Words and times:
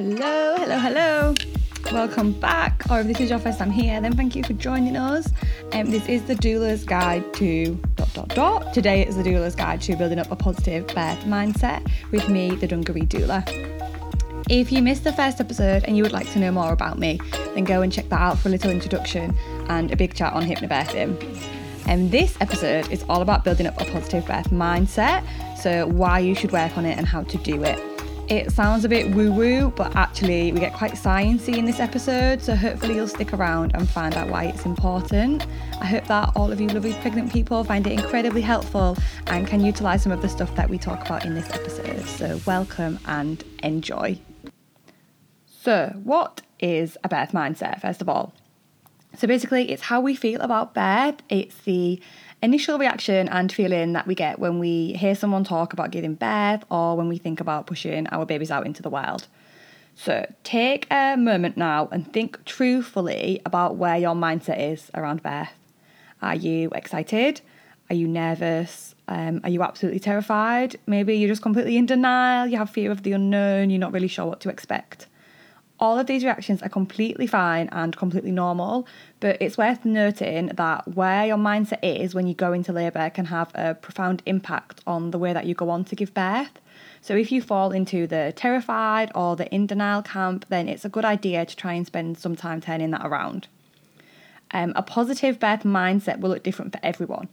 Hello, 0.00 0.54
hello, 0.56 0.78
hello. 0.78 1.34
Welcome 1.92 2.30
back. 2.30 2.84
Or 2.88 3.00
if 3.00 3.08
this 3.08 3.18
is 3.18 3.30
your 3.30 3.40
first 3.40 3.58
time 3.58 3.72
here, 3.72 4.00
then 4.00 4.14
thank 4.14 4.36
you 4.36 4.44
for 4.44 4.52
joining 4.52 4.96
us. 4.96 5.28
Um, 5.72 5.90
this 5.90 6.08
is 6.08 6.22
the 6.22 6.36
doula's 6.36 6.84
guide 6.84 7.34
to 7.34 7.74
dot 7.96 8.14
dot 8.14 8.28
dot. 8.28 8.72
Today 8.72 9.04
is 9.04 9.16
the 9.16 9.24
doula's 9.24 9.56
guide 9.56 9.80
to 9.80 9.96
building 9.96 10.20
up 10.20 10.30
a 10.30 10.36
positive 10.36 10.86
birth 10.86 11.24
mindset 11.24 11.84
with 12.12 12.28
me, 12.28 12.54
the 12.54 12.68
Dungaree 12.68 13.06
doula. 13.06 13.42
If 14.48 14.70
you 14.70 14.82
missed 14.82 15.02
the 15.02 15.12
first 15.12 15.40
episode 15.40 15.82
and 15.82 15.96
you 15.96 16.04
would 16.04 16.12
like 16.12 16.30
to 16.30 16.38
know 16.38 16.52
more 16.52 16.72
about 16.72 17.00
me, 17.00 17.18
then 17.56 17.64
go 17.64 17.82
and 17.82 17.92
check 17.92 18.08
that 18.10 18.20
out 18.20 18.38
for 18.38 18.50
a 18.50 18.52
little 18.52 18.70
introduction 18.70 19.36
and 19.68 19.90
a 19.90 19.96
big 19.96 20.14
chat 20.14 20.32
on 20.32 20.44
hypnobirthing. 20.44 21.42
And 21.88 22.12
this 22.12 22.36
episode 22.40 22.88
is 22.92 23.04
all 23.08 23.20
about 23.20 23.42
building 23.42 23.66
up 23.66 23.80
a 23.80 23.84
positive 23.86 24.24
birth 24.26 24.50
mindset, 24.50 25.26
so 25.58 25.88
why 25.88 26.20
you 26.20 26.36
should 26.36 26.52
work 26.52 26.78
on 26.78 26.86
it 26.86 26.96
and 26.96 27.04
how 27.04 27.24
to 27.24 27.38
do 27.38 27.64
it. 27.64 27.87
It 28.28 28.52
sounds 28.52 28.84
a 28.84 28.90
bit 28.90 29.14
woo 29.14 29.32
woo, 29.32 29.70
but 29.70 29.96
actually, 29.96 30.52
we 30.52 30.60
get 30.60 30.74
quite 30.74 30.92
sciencey 30.92 31.56
in 31.56 31.64
this 31.64 31.80
episode, 31.80 32.42
so 32.42 32.54
hopefully, 32.54 32.96
you'll 32.96 33.08
stick 33.08 33.32
around 33.32 33.74
and 33.74 33.88
find 33.88 34.14
out 34.16 34.28
why 34.28 34.44
it's 34.44 34.66
important. 34.66 35.46
I 35.80 35.86
hope 35.86 36.06
that 36.08 36.32
all 36.36 36.52
of 36.52 36.60
you 36.60 36.68
lovely 36.68 36.92
pregnant 37.00 37.32
people 37.32 37.64
find 37.64 37.86
it 37.86 37.92
incredibly 37.94 38.42
helpful 38.42 38.98
and 39.28 39.46
can 39.46 39.64
utilise 39.64 40.02
some 40.02 40.12
of 40.12 40.20
the 40.20 40.28
stuff 40.28 40.54
that 40.56 40.68
we 40.68 40.76
talk 40.76 41.06
about 41.06 41.24
in 41.24 41.32
this 41.32 41.48
episode. 41.54 42.04
So, 42.04 42.38
welcome 42.46 42.98
and 43.06 43.42
enjoy. 43.62 44.20
So, 45.46 45.98
what 46.04 46.42
is 46.60 46.98
a 47.04 47.08
birth 47.08 47.32
mindset, 47.32 47.80
first 47.80 48.02
of 48.02 48.10
all? 48.10 48.34
So, 49.16 49.26
basically, 49.26 49.70
it's 49.70 49.82
how 49.82 50.00
we 50.00 50.14
feel 50.14 50.40
about 50.40 50.74
birth, 50.74 51.16
it's 51.28 51.56
the 51.62 52.00
initial 52.42 52.78
reaction 52.78 53.28
and 53.28 53.50
feeling 53.50 53.92
that 53.92 54.06
we 54.06 54.14
get 54.14 54.38
when 54.38 54.58
we 54.58 54.92
hear 54.92 55.14
someone 55.14 55.44
talk 55.44 55.72
about 55.72 55.90
giving 55.90 56.14
birth 56.14 56.64
or 56.70 56.96
when 56.96 57.08
we 57.08 57.18
think 57.18 57.40
about 57.40 57.66
pushing 57.66 58.06
our 58.08 58.24
babies 58.24 58.50
out 58.50 58.66
into 58.66 58.82
the 58.82 58.90
wild. 58.90 59.26
So 59.94 60.32
take 60.44 60.86
a 60.92 61.16
moment 61.16 61.56
now 61.56 61.88
and 61.90 62.10
think 62.12 62.44
truthfully 62.44 63.40
about 63.44 63.76
where 63.76 63.96
your 63.96 64.14
mindset 64.14 64.72
is 64.72 64.90
around 64.94 65.22
birth. 65.22 65.50
Are 66.22 66.36
you 66.36 66.70
excited? 66.70 67.40
Are 67.90 67.96
you 67.96 68.06
nervous? 68.06 68.94
Um, 69.08 69.40
are 69.42 69.50
you 69.50 69.62
absolutely 69.62 69.98
terrified? 69.98 70.78
Maybe 70.86 71.16
you're 71.16 71.28
just 71.28 71.42
completely 71.42 71.76
in 71.76 71.86
denial, 71.86 72.46
you 72.46 72.58
have 72.58 72.70
fear 72.70 72.92
of 72.92 73.02
the 73.02 73.12
unknown, 73.12 73.70
you're 73.70 73.80
not 73.80 73.92
really 73.92 74.08
sure 74.08 74.26
what 74.26 74.40
to 74.40 74.50
expect. 74.50 75.08
All 75.80 75.96
of 75.98 76.08
these 76.08 76.24
reactions 76.24 76.60
are 76.62 76.68
completely 76.68 77.28
fine 77.28 77.68
and 77.70 77.96
completely 77.96 78.32
normal, 78.32 78.86
but 79.20 79.40
it's 79.40 79.56
worth 79.56 79.84
noting 79.84 80.48
that 80.54 80.88
where 80.96 81.24
your 81.24 81.36
mindset 81.36 81.78
is 81.82 82.14
when 82.14 82.26
you 82.26 82.34
go 82.34 82.52
into 82.52 82.72
labour 82.72 83.10
can 83.10 83.26
have 83.26 83.52
a 83.54 83.74
profound 83.74 84.22
impact 84.26 84.80
on 84.88 85.12
the 85.12 85.18
way 85.18 85.32
that 85.32 85.46
you 85.46 85.54
go 85.54 85.70
on 85.70 85.84
to 85.84 85.94
give 85.94 86.12
birth. 86.14 86.58
So, 87.00 87.14
if 87.14 87.30
you 87.30 87.40
fall 87.40 87.70
into 87.70 88.08
the 88.08 88.32
terrified 88.34 89.12
or 89.14 89.36
the 89.36 89.52
in 89.54 89.68
denial 89.68 90.02
camp, 90.02 90.46
then 90.48 90.68
it's 90.68 90.84
a 90.84 90.88
good 90.88 91.04
idea 91.04 91.46
to 91.46 91.56
try 91.56 91.74
and 91.74 91.86
spend 91.86 92.18
some 92.18 92.34
time 92.34 92.60
turning 92.60 92.90
that 92.90 93.06
around. 93.06 93.46
Um, 94.50 94.72
a 94.74 94.82
positive 94.82 95.38
birth 95.38 95.62
mindset 95.62 96.18
will 96.18 96.30
look 96.30 96.42
different 96.42 96.72
for 96.72 96.80
everyone. 96.82 97.28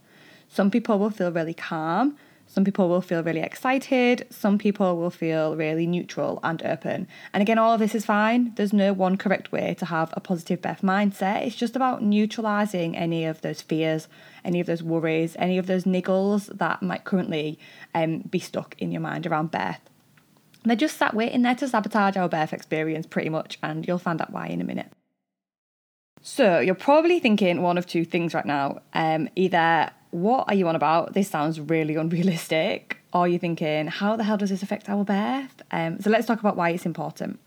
Some 0.48 0.70
people 0.70 0.98
will 0.98 1.10
feel 1.10 1.32
really 1.32 1.54
calm, 1.54 2.16
some 2.46 2.64
people 2.64 2.88
will 2.88 3.00
feel 3.00 3.22
really 3.22 3.40
excited, 3.40 4.26
some 4.30 4.56
people 4.56 4.96
will 4.96 5.10
feel 5.10 5.56
really 5.56 5.86
neutral 5.86 6.40
and 6.42 6.62
open. 6.62 7.08
And 7.32 7.42
again, 7.42 7.58
all 7.58 7.74
of 7.74 7.80
this 7.80 7.94
is 7.94 8.04
fine. 8.04 8.52
There's 8.54 8.72
no 8.72 8.92
one 8.92 9.16
correct 9.16 9.52
way 9.52 9.74
to 9.74 9.84
have 9.84 10.10
a 10.14 10.20
positive 10.20 10.62
birth 10.62 10.82
mindset. 10.82 11.46
It's 11.46 11.56
just 11.56 11.76
about 11.76 12.02
neutralizing 12.02 12.96
any 12.96 13.24
of 13.24 13.42
those 13.42 13.60
fears, 13.60 14.08
any 14.44 14.60
of 14.60 14.66
those 14.66 14.82
worries, 14.82 15.36
any 15.38 15.58
of 15.58 15.66
those 15.66 15.84
niggles 15.84 16.46
that 16.56 16.82
might 16.82 17.04
currently 17.04 17.58
um, 17.94 18.20
be 18.20 18.38
stuck 18.38 18.74
in 18.78 18.92
your 18.92 19.02
mind 19.02 19.26
around 19.26 19.50
birth. 19.50 19.80
They're 20.64 20.76
just 20.76 20.96
sat 20.96 21.14
waiting 21.14 21.42
there 21.42 21.54
to 21.56 21.68
sabotage 21.68 22.16
our 22.16 22.28
birth 22.28 22.52
experience 22.52 23.06
pretty 23.06 23.28
much, 23.28 23.58
and 23.62 23.86
you'll 23.86 23.98
find 23.98 24.20
out 24.20 24.32
why 24.32 24.46
in 24.48 24.60
a 24.60 24.64
minute. 24.64 24.90
So, 26.22 26.58
you're 26.58 26.74
probably 26.74 27.20
thinking 27.20 27.62
one 27.62 27.78
of 27.78 27.86
two 27.86 28.04
things 28.04 28.34
right 28.34 28.46
now. 28.46 28.80
Um, 28.94 29.28
either 29.36 29.90
what 30.10 30.48
are 30.48 30.54
you 30.54 30.68
on 30.68 30.76
about? 30.76 31.14
This 31.14 31.28
sounds 31.28 31.60
really 31.60 31.96
unrealistic. 31.96 32.98
Or 33.12 33.26
you're 33.26 33.38
thinking, 33.38 33.86
how 33.86 34.16
the 34.16 34.24
hell 34.24 34.36
does 34.36 34.50
this 34.50 34.62
affect 34.62 34.88
our 34.88 35.04
birth? 35.04 35.62
Um, 35.70 36.00
so 36.00 36.10
let's 36.10 36.26
talk 36.26 36.40
about 36.40 36.56
why 36.56 36.70
it's 36.70 36.84
important. 36.84 37.40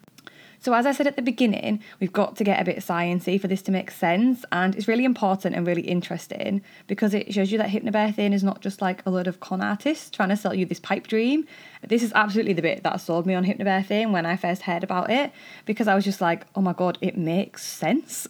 So, 0.61 0.73
as 0.73 0.85
I 0.85 0.91
said 0.91 1.07
at 1.07 1.15
the 1.15 1.21
beginning, 1.21 1.81
we've 2.01 2.11
got 2.11 2.35
to 2.35 2.43
get 2.43 2.61
a 2.61 2.65
bit 2.65 2.79
sciencey 2.79 3.39
for 3.39 3.47
this 3.47 3.61
to 3.63 3.71
make 3.71 3.91
sense, 3.91 4.43
and 4.51 4.75
it's 4.75 4.89
really 4.89 5.05
important 5.05 5.55
and 5.55 5.65
really 5.65 5.83
interesting 5.83 6.61
because 6.87 7.13
it 7.13 7.33
shows 7.33 7.49
you 7.49 7.57
that 7.59 7.69
hypnobirthing 7.69 8.33
is 8.33 8.43
not 8.43 8.59
just 8.59 8.81
like 8.81 9.05
a 9.05 9.09
load 9.09 9.27
of 9.27 9.39
con 9.39 9.61
artists 9.61 10.09
trying 10.09 10.29
to 10.29 10.35
sell 10.35 10.53
you 10.53 10.65
this 10.65 10.79
pipe 10.79 11.07
dream. 11.07 11.47
This 11.87 12.03
is 12.03 12.11
absolutely 12.13 12.53
the 12.53 12.61
bit 12.61 12.83
that 12.83 12.99
sold 12.99 13.25
me 13.25 13.35
on 13.35 13.45
hypnobirthing 13.45 14.11
when 14.11 14.25
I 14.25 14.35
first 14.35 14.63
heard 14.63 14.83
about 14.83 15.09
it 15.09 15.31
because 15.65 15.87
I 15.87 15.95
was 15.95 16.03
just 16.03 16.19
like, 16.19 16.45
oh 16.55 16.61
my 16.61 16.73
god, 16.73 16.97
it 16.99 17.17
makes 17.17 17.65
sense. 17.65 18.27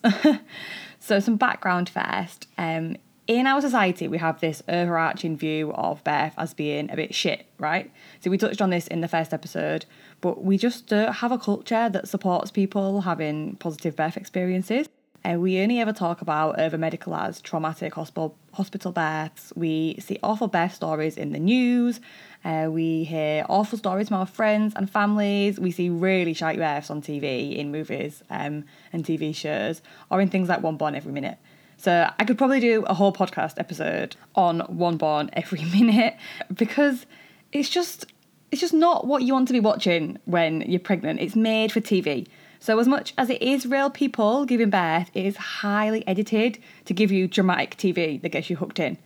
so, 0.99 1.19
some 1.19 1.35
background 1.35 1.89
first. 1.89 2.47
Um, 2.59 2.97
in 3.29 3.45
our 3.45 3.61
society, 3.61 4.07
we 4.07 4.17
have 4.17 4.41
this 4.41 4.63
overarching 4.67 5.37
view 5.37 5.71
of 5.73 6.03
birth 6.03 6.33
as 6.35 6.55
being 6.55 6.89
a 6.89 6.95
bit 6.95 7.13
shit, 7.13 7.45
right? 7.59 7.91
So 8.21 8.31
we 8.31 8.39
touched 8.39 8.59
on 8.59 8.71
this 8.71 8.87
in 8.87 9.01
the 9.01 9.07
first 9.07 9.35
episode, 9.35 9.85
but 10.19 10.43
we 10.43 10.57
just 10.57 10.87
don't 10.87 11.13
have 11.13 11.31
a 11.31 11.37
culture 11.37 11.89
that 11.89 12.07
supports 12.07 12.49
people 12.49 13.01
having 13.01 13.55
positive 13.57 13.95
birth 13.95 14.17
experiences. 14.17 14.89
Uh, 15.23 15.33
we 15.33 15.59
only 15.59 15.79
ever 15.79 15.93
talk 15.93 16.21
about 16.21 16.59
over 16.59 16.75
medicalised 16.75 17.43
traumatic 17.43 17.93
hospital 17.93 18.35
hospital 18.53 18.91
births. 18.91 19.53
We 19.55 19.97
see 19.99 20.17
awful 20.23 20.47
birth 20.47 20.73
stories 20.73 21.15
in 21.15 21.31
the 21.31 21.39
news. 21.39 21.99
Uh, 22.43 22.69
we 22.71 23.03
hear 23.03 23.45
awful 23.47 23.77
stories 23.77 24.07
from 24.07 24.17
our 24.17 24.25
friends 24.25 24.73
and 24.75 24.89
families. 24.89 25.59
We 25.59 25.69
see 25.69 25.89
really 25.89 26.33
shite 26.33 26.57
births 26.57 26.89
on 26.89 27.03
TV 27.03 27.55
in 27.57 27.71
movies 27.71 28.23
um, 28.31 28.63
and 28.91 29.05
TV 29.05 29.35
shows, 29.35 29.83
or 30.09 30.19
in 30.19 30.29
things 30.29 30.49
like 30.49 30.63
One 30.63 30.77
Born 30.77 30.95
Every 30.95 31.11
Minute. 31.11 31.37
So 31.79 32.11
I 32.19 32.25
could 32.25 32.37
probably 32.37 32.59
do 32.59 32.83
a 32.87 32.93
whole 32.93 33.13
podcast 33.13 33.53
episode 33.57 34.17
on 34.35 34.59
one 34.67 34.97
born 34.97 35.29
every 35.31 35.63
minute 35.73 36.17
because 36.53 37.05
it's 37.53 37.69
just 37.69 38.05
it's 38.51 38.59
just 38.59 38.73
not 38.73 39.07
what 39.07 39.21
you 39.23 39.31
want 39.31 39.47
to 39.47 39.53
be 39.53 39.61
watching 39.61 40.19
when 40.25 40.59
you're 40.61 40.81
pregnant. 40.81 41.21
It's 41.21 41.37
made 41.37 41.71
for 41.71 41.79
TV. 41.79 42.27
So 42.59 42.79
as 42.79 42.87
much 42.87 43.13
as 43.17 43.29
it 43.29 43.41
is 43.41 43.65
real 43.65 43.89
people 43.89 44.43
giving 44.43 44.69
birth, 44.69 45.09
it 45.13 45.25
is 45.25 45.37
highly 45.37 46.05
edited 46.05 46.59
to 46.83 46.93
give 46.93 47.13
you 47.13 47.29
dramatic 47.29 47.77
TV 47.77 48.21
that 48.21 48.29
gets 48.29 48.49
you 48.49 48.57
hooked 48.57 48.79
in. 48.79 48.97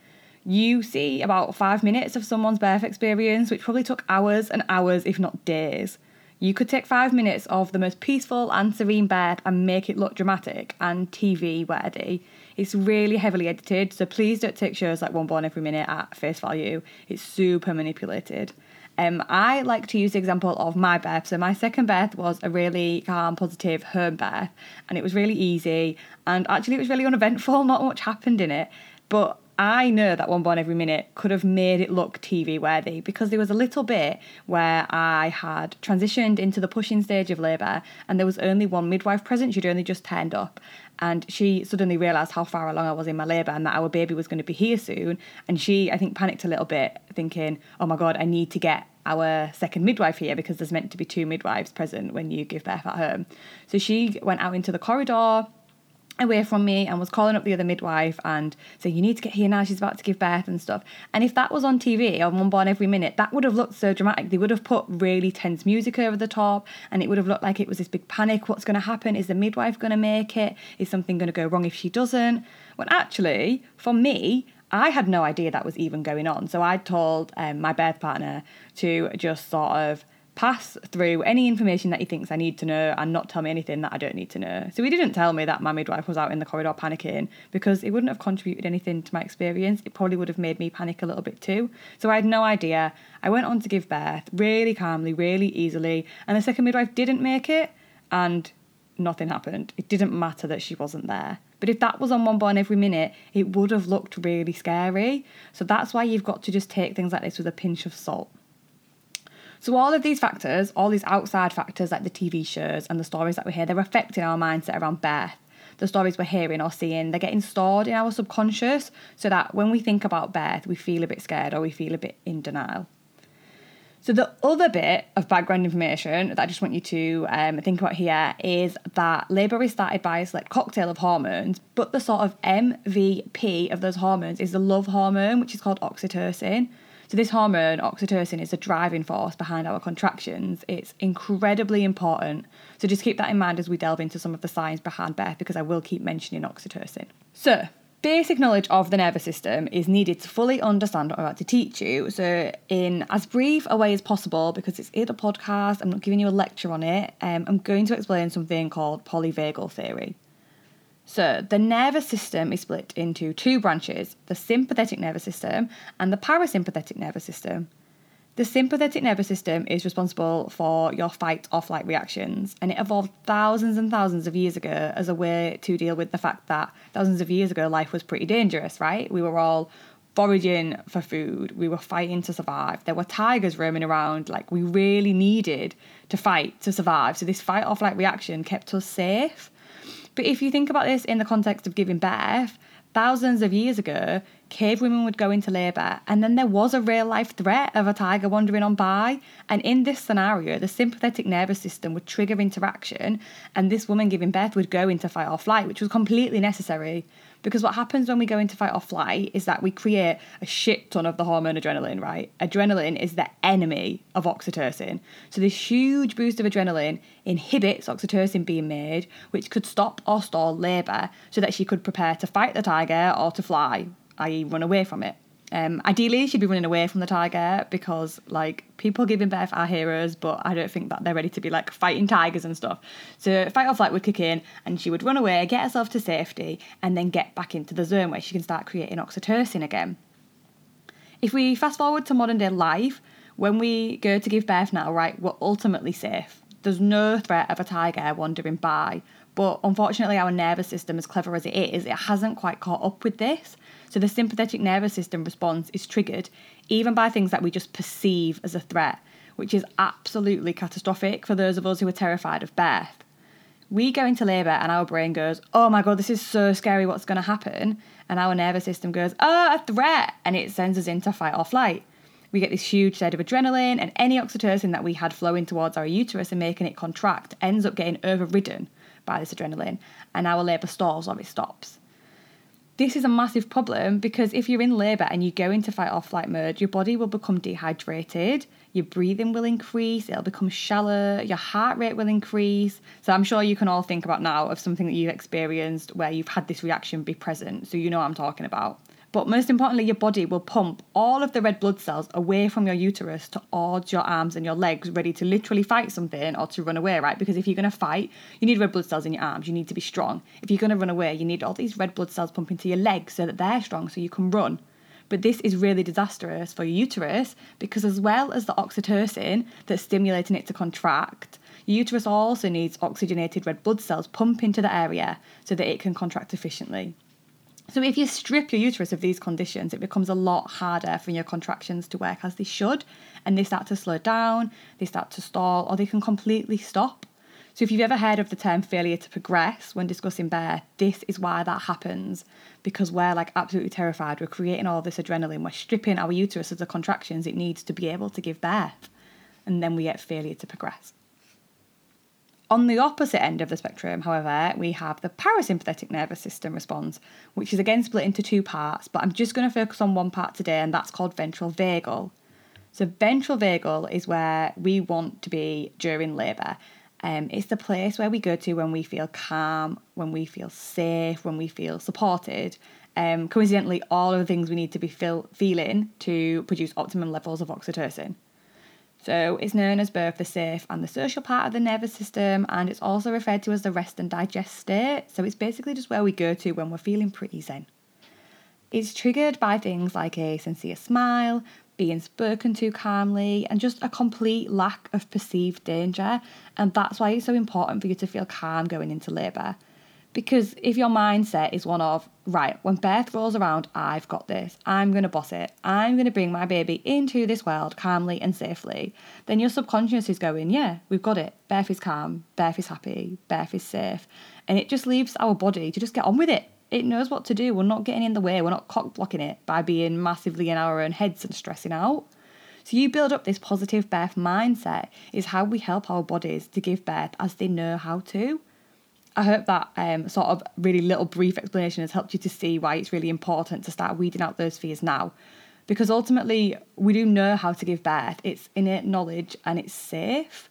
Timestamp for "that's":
105.63-105.93, 319.67-319.83, 360.73-360.91, 396.73-396.99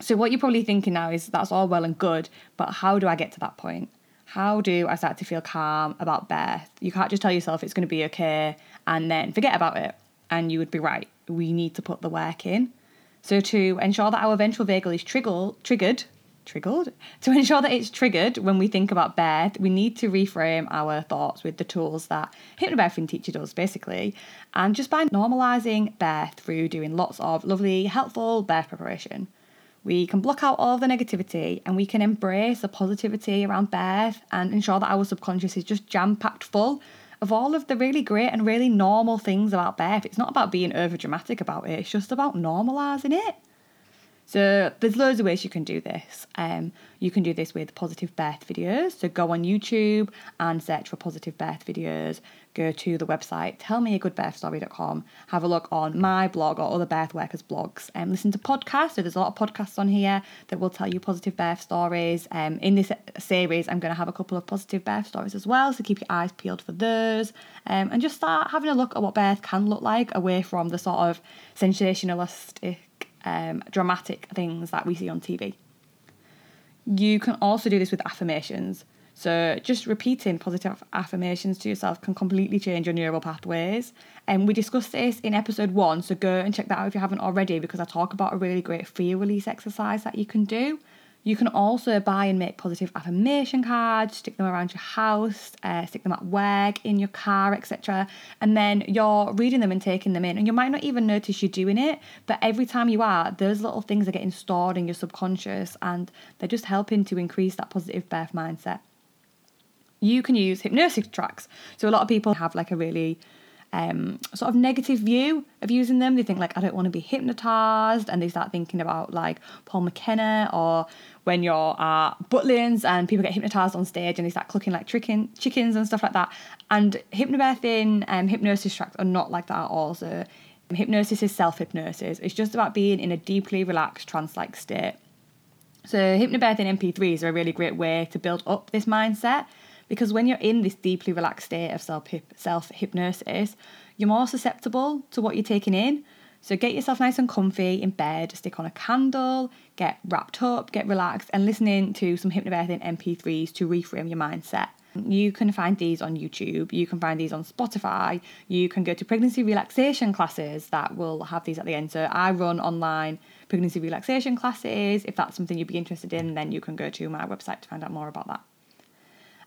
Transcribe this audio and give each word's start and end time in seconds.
So, 0.00 0.16
what 0.16 0.30
you're 0.30 0.40
probably 0.40 0.64
thinking 0.64 0.94
now 0.94 1.10
is 1.10 1.26
that's 1.26 1.52
all 1.52 1.68
well 1.68 1.84
and 1.84 1.96
good, 1.98 2.28
but 2.56 2.70
how 2.70 2.98
do 2.98 3.06
I 3.06 3.16
get 3.16 3.32
to 3.32 3.40
that 3.40 3.56
point? 3.56 3.90
How 4.24 4.60
do 4.60 4.88
I 4.88 4.94
start 4.94 5.18
to 5.18 5.24
feel 5.24 5.40
calm 5.40 5.94
about 5.98 6.28
birth? 6.28 6.70
You 6.80 6.90
can't 6.90 7.10
just 7.10 7.22
tell 7.22 7.32
yourself 7.32 7.62
it's 7.62 7.74
going 7.74 7.86
to 7.86 7.88
be 7.88 8.04
okay 8.04 8.56
and 8.86 9.10
then 9.10 9.32
forget 9.32 9.54
about 9.54 9.76
it. 9.76 9.94
And 10.30 10.50
you 10.50 10.58
would 10.58 10.70
be 10.70 10.78
right. 10.78 11.08
We 11.28 11.52
need 11.52 11.74
to 11.74 11.82
put 11.82 12.00
the 12.00 12.08
work 12.08 12.46
in. 12.46 12.72
So, 13.22 13.40
to 13.40 13.78
ensure 13.82 14.10
that 14.10 14.22
our 14.22 14.36
ventral 14.36 14.66
vagal 14.66 14.94
is 14.94 15.04
triggered 15.04 16.04
triggered. 16.44 16.92
To 17.22 17.30
ensure 17.30 17.62
that 17.62 17.72
it's 17.72 17.90
triggered 17.90 18.38
when 18.38 18.58
we 18.58 18.68
think 18.68 18.90
about 18.90 19.16
birth, 19.16 19.58
we 19.58 19.70
need 19.70 19.96
to 19.98 20.10
reframe 20.10 20.66
our 20.70 21.02
thoughts 21.02 21.42
with 21.42 21.56
the 21.56 21.64
tools 21.64 22.06
that 22.08 22.34
hypnobirthing 22.60 23.08
teaches 23.08 23.36
us, 23.36 23.52
basically. 23.52 24.14
And 24.54 24.74
just 24.74 24.90
by 24.90 25.06
normalising 25.06 25.98
birth 25.98 26.34
through 26.34 26.68
doing 26.68 26.96
lots 26.96 27.18
of 27.20 27.44
lovely, 27.44 27.84
helpful 27.84 28.42
birth 28.42 28.68
preparation, 28.68 29.28
we 29.84 30.06
can 30.06 30.20
block 30.20 30.42
out 30.42 30.56
all 30.58 30.78
the 30.78 30.86
negativity 30.86 31.60
and 31.66 31.76
we 31.76 31.86
can 31.86 32.00
embrace 32.00 32.60
the 32.60 32.68
positivity 32.68 33.44
around 33.44 33.70
birth 33.70 34.22
and 34.32 34.52
ensure 34.52 34.80
that 34.80 34.90
our 34.90 35.04
subconscious 35.04 35.56
is 35.56 35.64
just 35.64 35.86
jam 35.86 36.16
packed 36.16 36.44
full 36.44 36.80
of 37.20 37.30
all 37.30 37.54
of 37.54 37.66
the 37.68 37.76
really 37.76 38.02
great 38.02 38.28
and 38.28 38.46
really 38.46 38.68
normal 38.68 39.18
things 39.18 39.52
about 39.52 39.76
birth. 39.76 40.04
It's 40.04 40.18
not 40.18 40.30
about 40.30 40.50
being 40.50 40.74
over 40.74 40.96
dramatic 40.96 41.40
about 41.40 41.68
it, 41.68 41.78
it's 41.78 41.90
just 41.90 42.12
about 42.12 42.36
normalising 42.36 43.12
it. 43.12 43.36
So 44.26 44.72
there's 44.80 44.96
loads 44.96 45.20
of 45.20 45.26
ways 45.26 45.44
you 45.44 45.50
can 45.50 45.64
do 45.64 45.80
this. 45.80 46.26
Um, 46.36 46.72
you 46.98 47.10
can 47.10 47.22
do 47.22 47.34
this 47.34 47.52
with 47.52 47.74
positive 47.74 48.16
birth 48.16 48.46
videos. 48.48 48.92
So 48.92 49.08
go 49.08 49.32
on 49.32 49.44
YouTube 49.44 50.08
and 50.40 50.62
search 50.62 50.88
for 50.88 50.96
positive 50.96 51.36
birth 51.36 51.66
videos. 51.66 52.20
Go 52.54 52.72
to 52.72 52.96
the 52.96 53.06
website 53.06 53.58
tellmeagoodbirthstory.com. 53.58 55.04
Have 55.26 55.42
a 55.42 55.48
look 55.48 55.68
on 55.70 56.00
my 56.00 56.28
blog 56.28 56.58
or 56.58 56.72
other 56.72 56.86
birth 56.86 57.12
workers' 57.12 57.42
blogs. 57.42 57.90
And 57.94 58.04
um, 58.04 58.10
listen 58.10 58.32
to 58.32 58.38
podcasts. 58.38 58.92
So 58.92 59.02
there's 59.02 59.16
a 59.16 59.20
lot 59.20 59.38
of 59.38 59.48
podcasts 59.48 59.78
on 59.78 59.88
here 59.88 60.22
that 60.48 60.58
will 60.58 60.70
tell 60.70 60.88
you 60.88 61.00
positive 61.00 61.36
birth 61.36 61.60
stories. 61.60 62.26
Um, 62.30 62.58
in 62.60 62.76
this 62.76 62.90
series, 63.18 63.68
I'm 63.68 63.80
going 63.80 63.90
to 63.90 63.98
have 63.98 64.08
a 64.08 64.12
couple 64.12 64.38
of 64.38 64.46
positive 64.46 64.84
birth 64.84 65.06
stories 65.06 65.34
as 65.34 65.46
well. 65.46 65.72
So 65.72 65.84
keep 65.84 66.00
your 66.00 66.06
eyes 66.08 66.32
peeled 66.32 66.62
for 66.62 66.72
those. 66.72 67.32
Um, 67.66 67.90
and 67.92 68.00
just 68.00 68.16
start 68.16 68.50
having 68.50 68.70
a 68.70 68.74
look 68.74 68.96
at 68.96 69.02
what 69.02 69.14
birth 69.14 69.42
can 69.42 69.66
look 69.66 69.82
like 69.82 70.14
away 70.14 70.40
from 70.40 70.70
the 70.70 70.78
sort 70.78 71.00
of 71.00 71.20
sensationalistic 71.54 72.78
um, 73.24 73.62
dramatic 73.70 74.28
things 74.34 74.70
that 74.70 74.86
we 74.86 74.94
see 74.94 75.08
on 75.08 75.20
TV. 75.20 75.54
You 76.86 77.18
can 77.18 77.36
also 77.40 77.70
do 77.70 77.78
this 77.78 77.90
with 77.90 78.04
affirmations. 78.04 78.84
So, 79.16 79.58
just 79.62 79.86
repeating 79.86 80.38
positive 80.40 80.82
affirmations 80.92 81.56
to 81.58 81.68
yourself 81.68 82.00
can 82.00 82.14
completely 82.14 82.58
change 82.58 82.86
your 82.86 82.94
neural 82.94 83.20
pathways. 83.20 83.92
And 84.26 84.48
we 84.48 84.54
discussed 84.54 84.90
this 84.90 85.20
in 85.20 85.34
episode 85.34 85.70
one, 85.70 86.02
so 86.02 86.16
go 86.16 86.40
and 86.40 86.52
check 86.52 86.66
that 86.68 86.78
out 86.78 86.88
if 86.88 86.94
you 86.94 87.00
haven't 87.00 87.20
already, 87.20 87.60
because 87.60 87.78
I 87.78 87.84
talk 87.84 88.12
about 88.12 88.34
a 88.34 88.36
really 88.36 88.60
great 88.60 88.88
fear 88.88 89.16
release 89.16 89.46
exercise 89.46 90.02
that 90.02 90.16
you 90.16 90.26
can 90.26 90.44
do. 90.44 90.80
You 91.26 91.36
can 91.36 91.48
also 91.48 92.00
buy 92.00 92.26
and 92.26 92.38
make 92.38 92.58
positive 92.58 92.92
affirmation 92.94 93.64
cards, 93.64 94.18
stick 94.18 94.36
them 94.36 94.46
around 94.46 94.74
your 94.74 94.82
house, 94.82 95.52
uh, 95.62 95.86
stick 95.86 96.02
them 96.02 96.12
at 96.12 96.24
work, 96.26 96.84
in 96.84 96.98
your 96.98 97.08
car, 97.08 97.54
etc. 97.54 98.06
And 98.42 98.54
then 98.54 98.84
you're 98.86 99.32
reading 99.32 99.60
them 99.60 99.72
and 99.72 99.80
taking 99.80 100.12
them 100.12 100.26
in. 100.26 100.36
And 100.36 100.46
you 100.46 100.52
might 100.52 100.70
not 100.70 100.84
even 100.84 101.06
notice 101.06 101.42
you're 101.42 101.48
doing 101.48 101.78
it, 101.78 101.98
but 102.26 102.38
every 102.42 102.66
time 102.66 102.90
you 102.90 103.00
are, 103.00 103.34
those 103.38 103.62
little 103.62 103.80
things 103.80 104.06
are 104.06 104.12
getting 104.12 104.30
stored 104.30 104.76
in 104.76 104.86
your 104.86 104.94
subconscious 104.94 105.78
and 105.80 106.12
they're 106.38 106.48
just 106.48 106.66
helping 106.66 107.06
to 107.06 107.16
increase 107.16 107.54
that 107.54 107.70
positive 107.70 108.06
birth 108.10 108.32
mindset. 108.34 108.80
You 110.00 110.22
can 110.22 110.34
use 110.34 110.60
hypnosis 110.60 111.06
tracks. 111.06 111.48
So 111.78 111.88
a 111.88 111.90
lot 111.90 112.02
of 112.02 112.08
people 112.08 112.34
have 112.34 112.54
like 112.54 112.70
a 112.70 112.76
really 112.76 113.18
um, 113.74 114.20
sort 114.34 114.48
of 114.48 114.54
negative 114.54 115.00
view 115.00 115.44
of 115.60 115.70
using 115.70 115.98
them. 115.98 116.14
They 116.14 116.22
think 116.22 116.38
like 116.38 116.56
I 116.56 116.60
don't 116.60 116.74
want 116.74 116.84
to 116.84 116.90
be 116.90 117.00
hypnotized, 117.00 118.08
and 118.08 118.22
they 118.22 118.28
start 118.28 118.52
thinking 118.52 118.80
about 118.80 119.12
like 119.12 119.40
Paul 119.64 119.80
McKenna 119.80 120.48
or 120.52 120.86
when 121.24 121.42
you're 121.42 121.74
at 121.80 122.14
Butlins 122.30 122.84
and 122.84 123.08
people 123.08 123.24
get 123.24 123.32
hypnotized 123.32 123.74
on 123.74 123.84
stage 123.84 124.18
and 124.18 124.26
they 124.26 124.30
start 124.30 124.46
clucking 124.46 124.72
like 124.72 124.86
chicken, 124.86 125.28
chickens 125.38 125.74
and 125.74 125.86
stuff 125.86 126.02
like 126.02 126.12
that. 126.12 126.32
And 126.70 127.02
hypnobirthing 127.12 128.04
and 128.06 128.30
hypnosis 128.30 128.74
tracks 128.74 128.94
are 128.98 129.04
not 129.04 129.32
like 129.32 129.48
that 129.48 129.64
at 129.64 129.70
all. 129.70 129.94
So 129.94 130.24
hypnosis 130.72 131.22
is 131.22 131.32
self 131.32 131.58
hypnosis. 131.58 132.20
It's 132.20 132.34
just 132.34 132.54
about 132.54 132.74
being 132.74 133.00
in 133.00 133.10
a 133.10 133.16
deeply 133.16 133.64
relaxed 133.64 134.08
trance 134.08 134.36
like 134.36 134.54
state. 134.54 134.94
So 135.84 135.98
hypnobirthing 135.98 136.78
MP3s 136.78 137.24
are 137.24 137.28
a 137.28 137.32
really 137.32 137.52
great 137.52 137.74
way 137.74 138.08
to 138.12 138.20
build 138.20 138.44
up 138.46 138.70
this 138.70 138.84
mindset 138.84 139.46
because 139.94 140.12
when 140.12 140.26
you're 140.26 140.38
in 140.38 140.62
this 140.62 140.74
deeply 140.74 141.12
relaxed 141.12 141.46
state 141.46 141.70
of 141.70 141.80
self 141.80 142.70
hypnosis, 142.70 143.56
you're 143.96 144.08
more 144.08 144.26
susceptible 144.26 145.02
to 145.12 145.22
what 145.22 145.36
you're 145.36 145.44
taking 145.44 145.72
in. 145.72 146.04
So 146.40 146.56
get 146.56 146.74
yourself 146.74 147.00
nice 147.00 147.18
and 147.18 147.28
comfy 147.28 147.80
in 147.80 147.90
bed, 147.90 148.36
stick 148.36 148.58
on 148.58 148.66
a 148.66 148.70
candle, 148.72 149.50
get 149.76 149.98
wrapped 150.08 150.42
up, 150.42 150.72
get 150.72 150.86
relaxed, 150.86 151.30
and 151.32 151.46
listening 151.46 151.94
to 151.94 152.16
some 152.16 152.32
hypnobirthing 152.32 152.82
MP3s 152.82 153.52
to 153.54 153.68
reframe 153.68 154.08
your 154.08 154.18
mindset. 154.18 154.68
You 154.94 155.32
can 155.32 155.52
find 155.52 155.78
these 155.78 156.02
on 156.02 156.16
YouTube, 156.16 156.72
you 156.72 156.86
can 156.86 157.00
find 157.00 157.18
these 157.18 157.32
on 157.32 157.44
Spotify, 157.44 158.20
you 158.48 158.68
can 158.68 158.84
go 158.84 158.94
to 158.94 159.04
pregnancy 159.04 159.42
relaxation 159.42 160.12
classes 160.12 160.68
that 160.68 160.96
will 160.96 161.24
have 161.24 161.44
these 161.44 161.58
at 161.58 161.64
the 161.64 161.74
end. 161.74 161.90
So 161.92 162.08
I 162.10 162.32
run 162.32 162.60
online 162.60 163.18
pregnancy 163.48 163.80
relaxation 163.80 164.36
classes. 164.36 165.04
If 165.04 165.16
that's 165.16 165.36
something 165.36 165.56
you'd 165.56 165.68
be 165.68 165.78
interested 165.78 166.12
in, 166.12 166.34
then 166.34 166.52
you 166.52 166.60
can 166.60 166.76
go 166.76 166.90
to 166.90 167.08
my 167.08 167.26
website 167.26 167.60
to 167.62 167.68
find 167.68 167.82
out 167.82 167.90
more 167.90 168.08
about 168.08 168.26
that. 168.26 168.40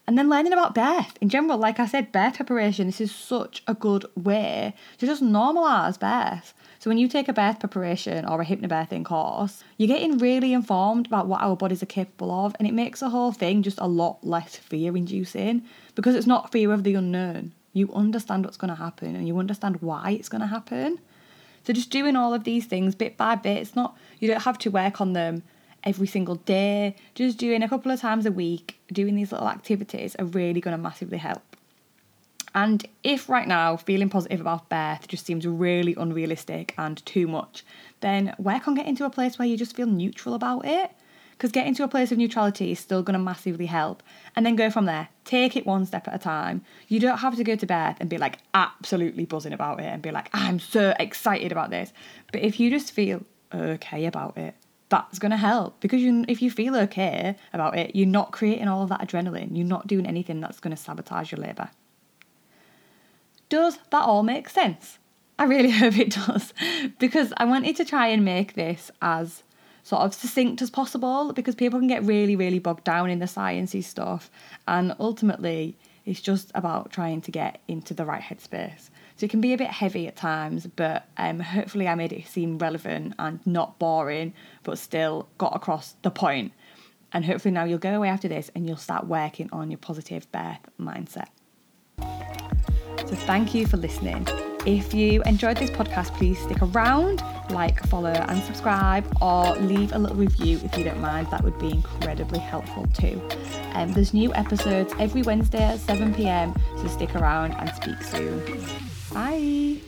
And 0.08 0.18
then 0.18 0.30
learning 0.30 0.54
about 0.54 0.74
birth 0.74 1.18
in 1.20 1.28
general, 1.28 1.58
like 1.58 1.82
I 1.82 1.86
said, 1.86 2.14
birth 2.14 2.36
preparation, 2.38 2.88
this 2.88 3.02
is 3.02 3.14
such 3.14 3.62
a 3.68 3.74
good 3.74 4.06
way 4.16 4.74
to 5.00 5.06
just 5.06 5.22
normalise 5.22 6.00
birth. 6.00 6.54
So 6.80 6.90
when 6.90 6.98
you 6.98 7.10
take 7.10 7.28
a 7.28 7.34
birth 7.34 7.60
preparation 7.60 8.24
or 8.24 8.42
a 8.42 8.46
hypnobirthing 8.46 9.04
course, 9.04 9.66
you're 9.76 9.90
getting 9.90 10.18
really 10.18 10.54
informed 10.54 11.08
about 11.08 11.28
what 11.28 11.42
our 11.42 11.58
bodies 11.58 11.84
are 11.84 11.88
capable 11.88 12.32
of, 12.32 12.56
and 12.58 12.66
it 12.66 12.74
makes 12.74 13.02
the 13.02 13.10
whole 13.10 13.34
thing 13.34 13.64
just 13.64 13.80
a 13.82 13.88
lot 13.88 14.26
less 14.26 14.56
fear 14.56 14.96
inducing 14.96 15.64
because 15.96 16.16
it's 16.16 16.26
not 16.26 16.54
fear 16.54 16.72
of 16.72 16.86
the 16.86 16.96
unknown. 16.96 17.52
You 17.74 17.92
understand 17.94 18.46
what's 18.46 18.58
going 18.58 18.70
to 18.70 18.76
happen 18.76 19.14
and 19.14 19.28
you 19.28 19.38
understand 19.38 19.82
why 19.82 20.12
it's 20.12 20.30
going 20.30 20.42
to 20.42 20.48
happen. 20.48 21.00
So 21.66 21.74
just 21.74 21.90
doing 21.90 22.16
all 22.16 22.34
of 22.34 22.46
these 22.46 22.66
things 22.66 22.96
bit 22.96 23.18
by 23.18 23.36
bit, 23.36 23.58
it's 23.58 23.76
not 23.76 23.98
you 24.20 24.30
don't 24.30 24.44
have 24.44 24.58
to 24.60 24.72
work 24.72 25.02
on 25.02 25.12
them 25.12 25.44
every 25.84 26.08
single 26.08 26.36
day. 26.36 26.96
Just 27.16 27.38
doing 27.38 27.64
a 27.64 27.70
couple 27.70 27.92
of 27.92 28.00
times 28.00 28.26
a 28.26 28.32
week, 28.32 28.80
doing 28.92 29.16
these 29.16 29.32
little 29.32 29.50
activities 29.50 30.16
are 30.16 30.26
really 30.26 30.62
going 30.62 30.76
to 30.76 30.82
massively 30.82 31.18
help. 31.18 31.44
And 32.56 32.88
if 33.04 33.30
right 33.30 33.48
now 33.48 33.78
feeling 33.78 34.10
positive 34.10 34.42
about 34.42 34.68
birth 34.68 35.08
just 35.08 35.26
seems 35.26 35.46
really 35.46 35.94
unrealistic 35.96 36.74
and 36.78 37.06
too 37.06 37.28
much, 37.28 37.64
then 38.00 38.34
work 38.40 38.68
on 38.68 38.74
getting 38.74 38.96
to 38.96 39.06
a 39.06 39.12
place 39.12 39.38
where 39.38 39.48
you 39.48 39.58
just 39.58 39.76
feel 39.76 39.86
neutral 39.86 40.34
about 40.34 40.66
it. 40.66 40.92
Because 41.32 41.52
getting 41.52 41.76
to 41.76 41.84
a 41.84 41.88
place 41.88 42.12
of 42.12 42.18
neutrality 42.18 42.72
is 42.72 42.80
still 42.80 43.04
going 43.04 43.14
to 43.14 43.24
massively 43.24 43.68
help. 43.68 44.02
And 44.36 44.44
then 44.44 44.56
go 44.56 44.72
from 44.72 44.86
there. 44.86 45.10
Take 45.24 45.56
it 45.56 45.68
one 45.68 45.86
step 45.86 46.08
at 46.08 46.16
a 46.16 46.18
time. 46.18 46.64
You 46.88 47.00
don't 47.00 47.20
have 47.20 47.36
to 47.36 47.44
go 47.44 47.56
to 47.56 47.66
birth 47.68 47.98
and 48.00 48.10
be 48.10 48.18
like 48.18 48.40
absolutely 48.56 49.26
buzzing 49.26 49.54
about 49.54 49.80
it 49.80 49.86
and 49.86 50.02
be 50.02 50.10
like, 50.10 50.32
I'm 50.34 50.58
so 50.58 50.96
excited 51.00 51.52
about 51.52 51.70
this. 51.70 51.94
But 52.32 52.42
if 52.42 52.60
you 52.60 52.72
just 52.72 52.92
feel 52.92 53.22
okay 53.54 54.08
about 54.08 54.36
it, 54.36 54.56
that's 54.90 55.20
going 55.20 55.32
to 55.32 55.38
help. 55.38 55.80
Because 55.80 56.02
you 56.02 56.26
if 56.28 56.42
you 56.42 56.50
feel 56.50 56.76
okay 56.76 57.36
about 57.54 57.78
it 57.78 57.96
you're 57.96 58.08
not 58.08 58.32
creating 58.32 58.68
all 58.68 58.84
of 58.84 58.90
that 58.90 59.02
adrenaline. 59.02 59.56
You're 59.56 59.66
not 59.66 59.88
doing 59.88 60.06
anything 60.06 60.42
that's 60.42 60.60
going 60.60 60.76
to 60.76 60.82
sabotage 60.82 61.32
your 61.32 61.42
labour 61.42 61.70
does 63.50 63.78
that 63.92 64.04
all 64.04 64.24
make 64.24 64.50
sense? 64.50 65.00
I 65.40 65.46
really 65.46 65.70
hope 65.82 65.98
it 65.98 66.12
does. 66.12 66.54
Because 67.00 67.34
I 67.38 67.46
wanted 67.46 67.76
to 67.78 67.86
try 67.86 68.08
and 68.08 68.26
make 68.26 68.54
this 68.54 68.92
as 69.02 69.44
sort 69.84 70.02
of 70.02 70.14
succinct 70.14 70.62
as 70.62 70.70
possible 70.70 71.32
because 71.32 71.56
people 71.56 71.80
can 71.80 71.88
get 71.88 72.04
really, 72.04 72.36
really 72.36 72.60
bogged 72.60 72.84
down 72.84 73.10
in 73.10 73.20
the 73.20 73.26
sciencey 73.26 73.84
stuff. 73.84 74.30
And 74.68 74.94
ultimately, 75.00 75.78
it's 76.06 76.20
just 76.20 76.52
about 76.56 76.92
trying 76.92 77.22
to 77.22 77.32
get 77.32 77.62
into 77.68 77.94
the 77.94 78.06
right 78.06 78.22
headspace. 78.22 78.90
So 79.18 79.26
it 79.26 79.32
can 79.32 79.42
be 79.42 79.54
a 79.54 79.58
bit 79.58 79.70
heavy 79.70 80.08
at 80.08 80.16
times, 80.16 80.68
but 80.68 81.08
um, 81.18 81.40
hopefully 81.40 81.88
I 81.88 81.96
made 81.96 82.14
it 82.14 82.28
seem 82.28 82.60
relevant 82.60 83.16
and 83.18 83.40
not 83.48 83.80
boring, 83.80 84.34
but 84.62 84.78
still 84.78 85.28
got 85.40 85.56
across 85.56 85.96
the 86.04 86.12
point. 86.12 86.54
And 87.12 87.26
hopefully 87.26 87.52
now 87.52 87.64
you'll 87.64 87.80
go 87.80 87.96
away 87.96 88.10
after 88.10 88.28
this 88.28 88.52
and 88.54 88.68
you'll 88.68 88.78
start 88.78 89.08
working 89.08 89.50
on 89.52 89.72
your 89.72 89.80
positive 89.80 90.32
birth 90.32 90.60
mindset. 90.80 91.30
So 92.00 93.16
thank 93.16 93.56
you 93.56 93.66
for 93.66 93.78
listening. 93.78 94.28
If 94.68 94.94
you 94.94 95.24
enjoyed 95.24 95.58
this 95.58 95.70
podcast, 95.72 96.14
please 96.16 96.38
stick 96.40 96.62
around, 96.62 97.24
like, 97.50 97.82
follow, 97.88 98.12
and 98.12 98.44
subscribe, 98.44 99.08
or 99.22 99.56
leave 99.56 99.94
a 99.94 99.98
little 99.98 100.18
review 100.18 100.60
if 100.64 100.78
you 100.78 100.84
don't 100.84 101.00
mind. 101.00 101.28
That 101.32 101.44
would 101.44 101.58
be 101.58 101.72
incredibly 101.72 102.40
helpful 102.40 102.86
too. 102.88 103.22
Um, 103.74 103.94
there's 103.94 104.14
new 104.14 104.34
episodes 104.34 104.94
every 105.00 105.22
Wednesday 105.22 105.64
at 105.64 105.80
7 105.80 106.14
pm, 106.14 106.54
so 106.76 106.88
stick 106.88 107.16
around 107.16 107.54
and 107.54 107.74
speak 107.76 108.04
soon. 108.04 108.87
Bye. 109.10 109.87